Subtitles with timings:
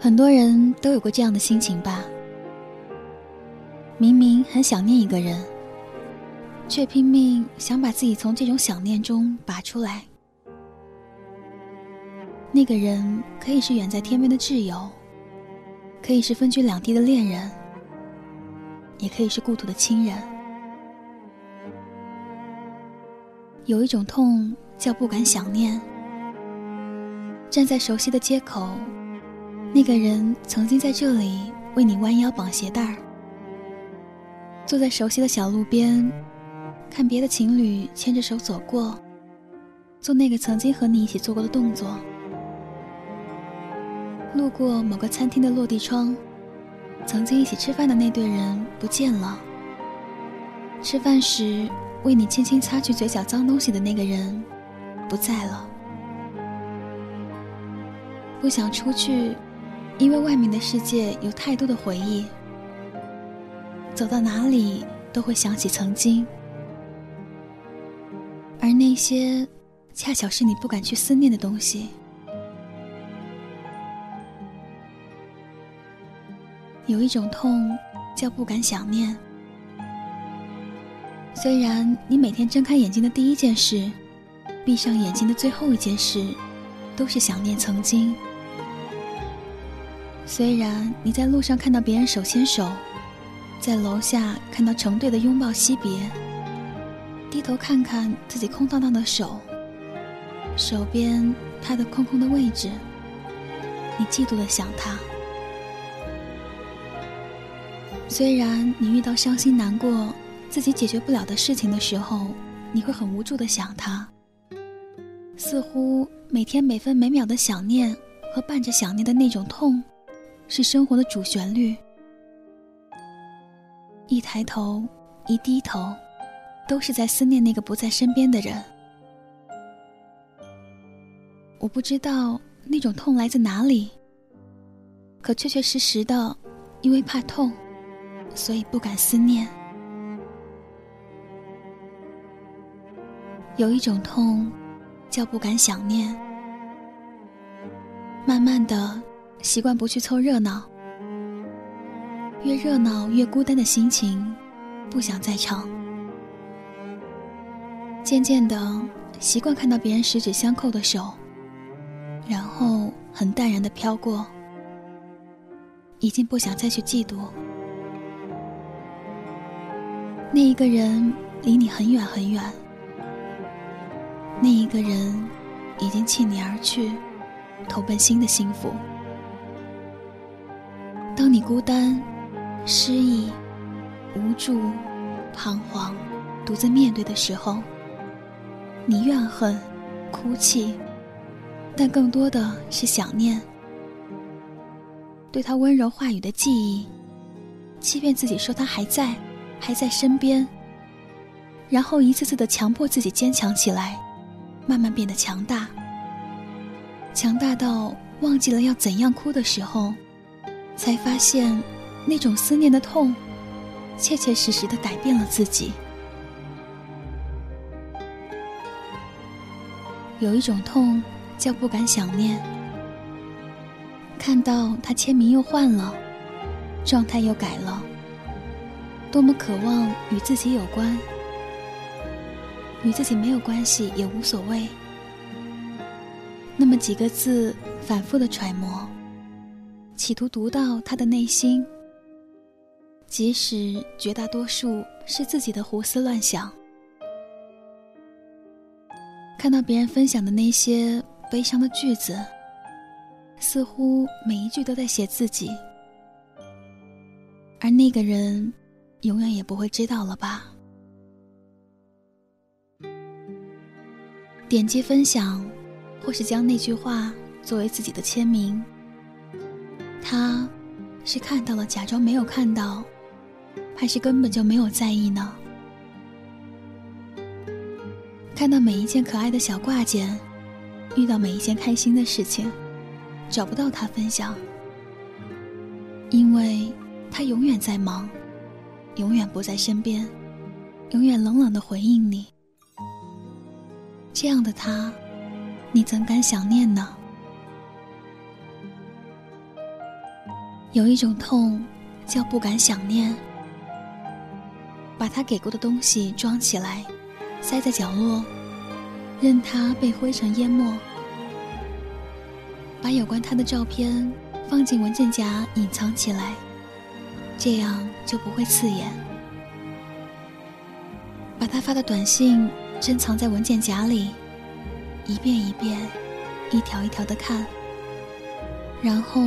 [0.00, 2.04] 很多人都有过这样的心情吧？
[3.98, 5.44] 明明很想念一个人，
[6.68, 10.04] 却拼命想把自己从这种想念中拔出来。
[12.52, 14.88] 那个人可以是远在天边的挚友，
[16.00, 17.50] 可以是分居两地的恋人，
[18.98, 20.16] 也可以是故土的亲人。
[23.64, 25.80] 有一种痛叫不敢想念。
[27.50, 28.68] 站在熟悉的街口，
[29.74, 32.96] 那个人曾经在这里为你弯腰绑鞋带儿；
[34.66, 36.10] 坐在熟悉的小路边，
[36.90, 38.98] 看别的情侣牵着手走过，
[40.00, 41.86] 做那个曾经和你一起做过的动作；
[44.34, 46.16] 路过某个餐厅的落地窗，
[47.06, 49.38] 曾经一起吃饭的那对人不见了；
[50.82, 51.68] 吃饭时
[52.04, 54.42] 为你轻轻擦去嘴角脏东西的那个人
[55.10, 55.68] 不在了。
[58.40, 59.36] 不想出去，
[59.98, 62.24] 因为外面的世界有太多的回忆。
[63.94, 66.24] 走到哪里都会想起曾经，
[68.60, 69.44] 而那些
[69.92, 71.88] 恰巧是你不敢去思念的东西。
[76.86, 77.76] 有一种痛，
[78.14, 79.16] 叫不敢想念。
[81.34, 83.90] 虽然你每天睁开眼睛的第一件事，
[84.64, 86.24] 闭上眼睛的最后一件事，
[86.96, 88.14] 都是想念曾经。
[90.30, 92.70] 虽然你在路上看到别人手牵手，
[93.58, 95.90] 在楼下看到成对的拥抱惜别，
[97.30, 99.40] 低头看看自己空荡荡的手，
[100.54, 102.70] 手边他的空空的位置，
[103.98, 104.98] 你嫉妒的想他。
[108.06, 110.14] 虽然你遇到伤心难过、
[110.50, 112.28] 自己解决不了的事情的时候，
[112.70, 114.06] 你会很无助的想他，
[115.38, 117.96] 似乎每天每分每秒的想念
[118.34, 119.82] 和伴着想念的那种痛。
[120.48, 121.76] 是生活的主旋律。
[124.08, 124.82] 一抬头，
[125.26, 125.94] 一低头，
[126.66, 128.64] 都是在思念那个不在身边的人。
[131.58, 133.90] 我不知道那种痛来自哪里，
[135.20, 136.34] 可确确实实的，
[136.80, 137.52] 因为怕痛，
[138.34, 139.46] 所以不敢思念。
[143.58, 144.50] 有一种痛，
[145.10, 146.18] 叫不敢想念。
[148.24, 149.02] 慢慢的。
[149.40, 150.62] 习惯不去凑热闹，
[152.42, 154.34] 越热闹越孤单的心情，
[154.90, 155.68] 不想再唱。
[158.02, 158.80] 渐渐的，
[159.20, 161.12] 习惯看到别人十指相扣的手，
[162.28, 164.26] 然后很淡然的飘过，
[166.00, 167.16] 已经不想再去嫉妒。
[170.32, 171.12] 那一个人
[171.42, 172.42] 离你很远很远，
[174.42, 175.26] 那一个人
[175.78, 176.92] 已经弃你而去，
[177.68, 178.72] 投奔新的幸福。
[181.18, 182.00] 当你孤单、
[182.64, 183.28] 失意、
[184.14, 184.60] 无助、
[185.34, 185.92] 彷徨、
[186.46, 187.60] 独自面对的时候，
[188.86, 189.58] 你怨恨、
[190.12, 190.78] 哭泣，
[191.76, 193.42] 但更多的是想念，
[195.32, 196.86] 对他温柔话语的记忆，
[197.80, 199.12] 欺骗自己说他还在，
[199.58, 200.46] 还在身边，
[201.68, 203.98] 然后一次次的强迫自己坚强起来，
[204.68, 205.66] 慢慢变得强大，
[207.12, 209.92] 强大到忘记了要怎样哭的时候。
[210.78, 211.60] 才发现，
[212.06, 213.12] 那种思念的痛，
[213.98, 215.72] 切切实实的改变了自己。
[220.20, 221.02] 有一种痛，
[221.36, 222.40] 叫不敢想念。
[224.18, 225.92] 看到他签名又换了，
[226.84, 227.82] 状态又改了，
[229.10, 230.96] 多么渴望与自己有关，
[232.84, 234.68] 与自己没有关系也无所谓。
[236.56, 238.88] 那么几个字，反复的揣摩。
[239.98, 241.66] 企图读到他的内心，
[243.08, 246.50] 即使绝大多数是自己的胡思乱想。
[249.36, 251.02] 看到别人分享的那些
[251.32, 252.16] 悲伤的句子，
[253.40, 255.50] 似乎每一句都在写自己，
[257.60, 258.52] 而那个人
[259.00, 260.44] 永远也不会知道了吧？
[264.48, 265.44] 点击分享，
[266.00, 267.12] 或是将那句话
[267.42, 268.64] 作为自己的签名。
[270.02, 270.48] 他，
[271.04, 272.82] 是看到了假装没有看到，
[273.76, 275.32] 还是根本就没有在意呢？
[278.34, 280.18] 看到每一件可爱的小挂件，
[280.96, 282.50] 遇到每一件开心的事情，
[283.28, 284.34] 找不到他分享，
[286.10, 286.72] 因为
[287.10, 288.08] 他永远在忙，
[288.96, 290.06] 永远不在身边，
[290.90, 292.26] 永远冷冷的回应你。
[294.12, 294.92] 这样的他，
[295.72, 296.96] 你怎敢想念呢？
[300.78, 301.60] 有一种痛，
[302.06, 303.12] 叫不敢想念。
[304.96, 306.84] 把他给过的东西装起来，
[307.40, 308.24] 塞在角落，
[309.20, 310.72] 任它被灰尘淹没。
[312.80, 314.08] 把有关他的照片
[314.48, 316.32] 放进文件夹，隐藏起来，
[317.36, 318.86] 这样就不会刺眼。
[321.40, 322.48] 把他发的短信
[322.80, 324.10] 珍藏在文件夹里，
[325.08, 325.76] 一遍一遍，
[326.52, 327.44] 一条一条的看，
[328.80, 329.20] 然后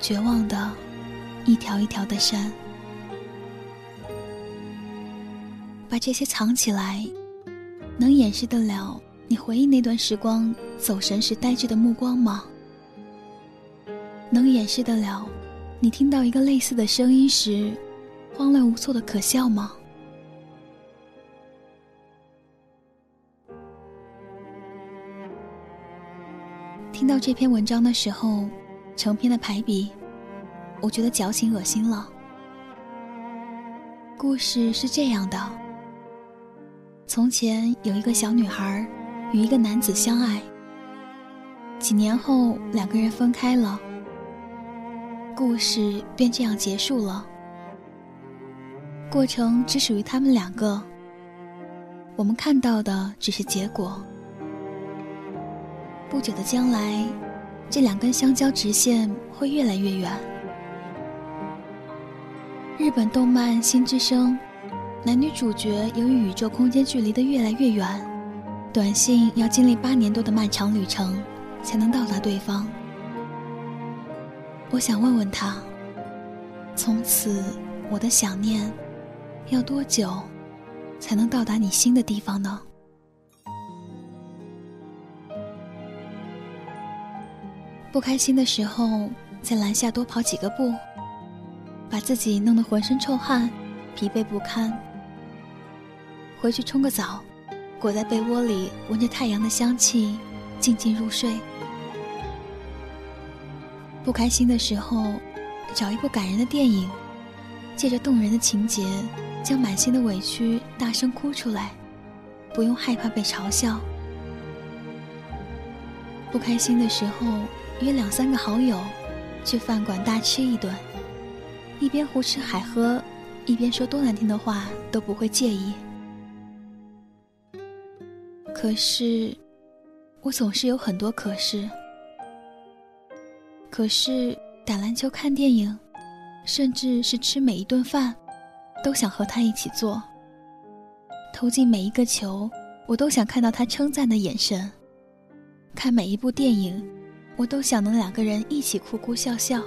[0.00, 0.72] 绝望的
[1.44, 2.50] 一条一条的删。
[5.88, 7.06] 把这些藏起来，
[7.96, 12.44] 能掩饰得了你回忆那段时光走神时呆滞的目光吗？
[14.28, 15.26] 能掩饰得了
[15.80, 17.72] 你听到一个类似的声音时
[18.36, 19.72] 慌乱无措的可笑吗？
[26.92, 28.48] 听到这篇文章的时候，
[28.96, 29.90] 成篇的排比，
[30.80, 32.08] 我觉得矫情恶心了。
[34.16, 35.38] 故事是这样的。
[37.06, 38.84] 从前有一个小女孩，
[39.32, 40.40] 与一个男子相爱。
[41.78, 43.78] 几年后，两个人分开了，
[45.36, 47.24] 故事便这样结束了。
[49.10, 50.82] 过程只属于他们两个，
[52.16, 54.02] 我们看到的只是结果。
[56.08, 57.04] 不久的将来，
[57.68, 60.10] 这两根相交直线会越来越远。
[62.78, 64.32] 日本动漫《新之声》。
[65.04, 67.86] 男女主角由于宇宙空间距离的越来越远，
[68.72, 71.16] 短信要经历八年多的漫长旅程，
[71.62, 72.66] 才能到达对方。
[74.68, 75.58] 我想问问他，
[76.74, 77.44] 从此
[77.88, 78.68] 我的想念
[79.50, 80.12] 要多久
[80.98, 82.60] 才能到达你心的地方呢？
[87.96, 89.08] 不开心的时候，
[89.40, 90.70] 在篮下多跑几个步，
[91.88, 93.48] 把自己弄得浑身臭汗，
[93.94, 94.70] 疲惫不堪。
[96.38, 97.22] 回去冲个澡，
[97.80, 100.18] 裹在被窝里，闻着太阳的香气，
[100.60, 101.38] 静静入睡。
[104.04, 105.14] 不开心的时候，
[105.72, 106.86] 找一部感人的电影，
[107.76, 108.84] 借着动人的情节，
[109.42, 111.70] 将满心的委屈大声哭出来，
[112.52, 113.80] 不用害怕被嘲笑。
[116.30, 117.26] 不开心的时候，
[117.80, 118.80] 约两三个好友，
[119.44, 120.74] 去饭馆大吃一顿，
[121.78, 123.02] 一边胡吃海喝，
[123.44, 125.72] 一边说多难听的话都不会介意。
[128.54, 129.36] 可是，
[130.22, 131.68] 我总是有很多可是。
[133.70, 135.78] 可是打篮球、看电影，
[136.46, 138.14] 甚至是吃每一顿饭，
[138.82, 140.02] 都想和他一起做。
[141.34, 142.48] 投进每一个球，
[142.86, 144.70] 我都想看到他称赞的眼神。
[145.74, 146.82] 看每一部电影，
[147.36, 149.62] 我都想能两个人一起哭哭笑笑。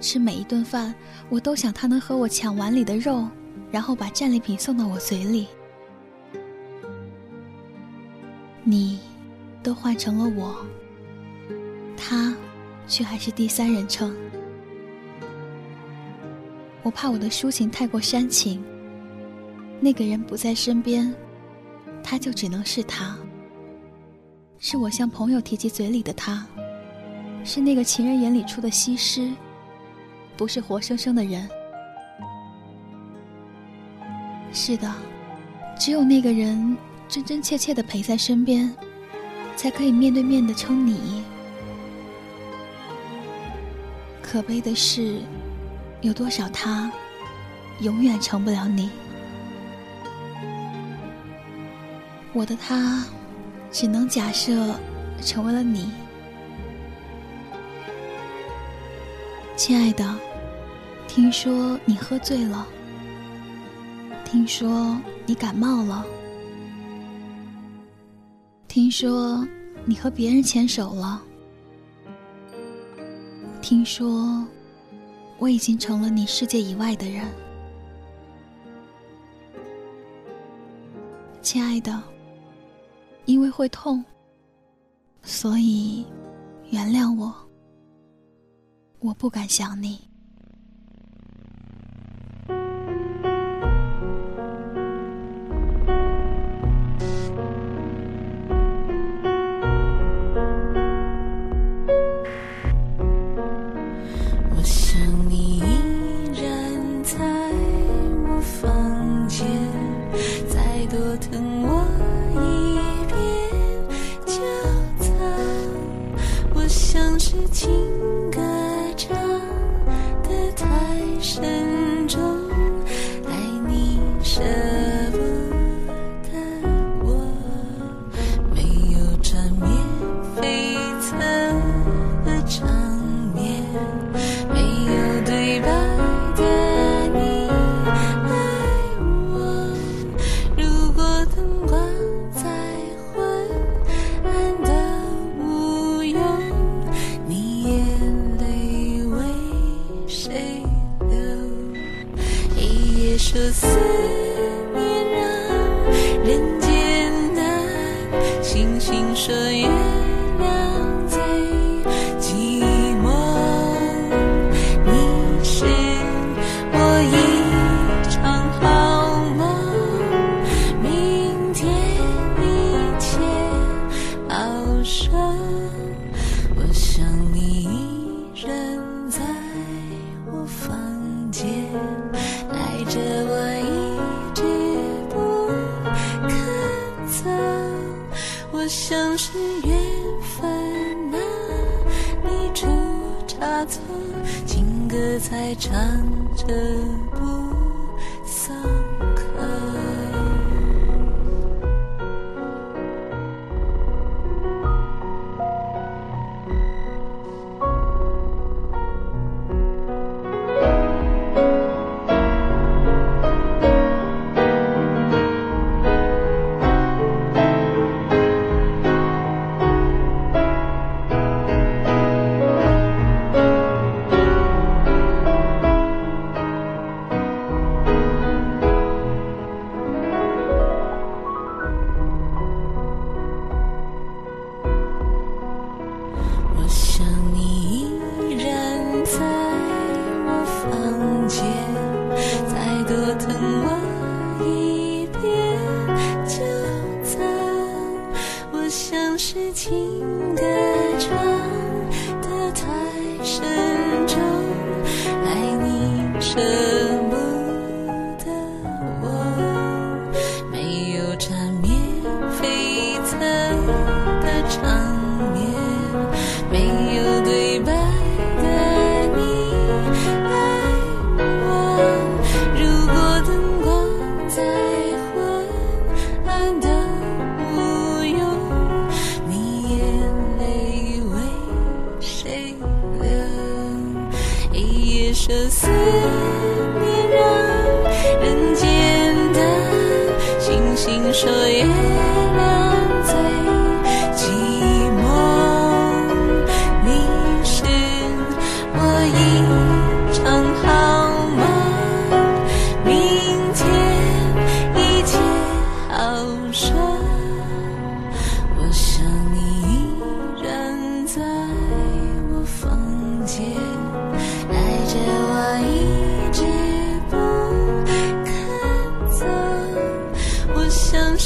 [0.00, 0.94] 吃每一顿饭，
[1.28, 3.26] 我都想他能和我抢碗里的肉，
[3.70, 5.46] 然后把战利品送到我嘴里。
[8.62, 9.00] 你，
[9.62, 10.56] 都换成了我，
[11.96, 12.34] 他，
[12.86, 14.14] 却还是第三人称。
[16.82, 18.62] 我怕我的抒情太过煽情，
[19.80, 21.14] 那个人不在身边，
[22.02, 23.18] 他就只能是他，
[24.62, 26.46] 是我向朋友提及嘴里的他，
[27.44, 29.32] 是那个情人眼里出的西施，
[30.36, 31.48] 不是活生生的人。
[34.52, 34.92] 是的，
[35.78, 36.76] 只有那个人。
[37.08, 38.72] 真真切切的陪在身边，
[39.56, 41.24] 才可以面对面的称你。
[44.22, 45.20] 可悲的是，
[46.02, 46.88] 有多少他，
[47.80, 48.88] 永远成不了你。
[52.32, 53.04] 我的他，
[53.72, 54.74] 只能假设
[55.22, 55.90] 成为了你。
[59.56, 60.14] 亲爱的，
[61.06, 62.66] 听说你喝醉了，
[64.24, 66.04] 听说你感冒了。
[68.66, 69.46] 听说
[69.84, 71.22] 你和别人牵手了。
[73.60, 74.44] 听说
[75.38, 77.24] 我已经成了你世界以外的人，
[81.42, 82.02] 亲爱的。
[83.30, 84.04] 因为会痛，
[85.22, 86.04] 所以
[86.70, 87.32] 原谅我。
[88.98, 90.09] 我不敢想你。
[158.52, 160.19] 星星深夜。
[188.80, 189.30] 像是
[189.62, 189.78] 缘
[190.22, 190.50] 分
[191.12, 191.18] 啊，
[192.24, 192.66] 你出
[193.26, 193.78] 差错，
[194.46, 195.70] 情歌在唱
[196.34, 196.46] 着。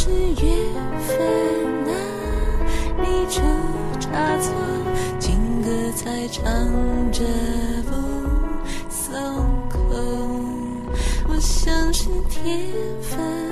[0.04, 0.54] 是缘
[1.00, 1.16] 分
[1.88, 1.96] 啊，
[3.00, 3.40] 你出
[3.98, 4.52] 差错，
[5.18, 6.44] 情歌才唱
[7.10, 7.24] 着
[7.88, 7.94] 不
[8.90, 9.14] 松
[9.70, 9.78] 口，
[11.26, 12.68] 我像是天
[13.00, 13.43] 分。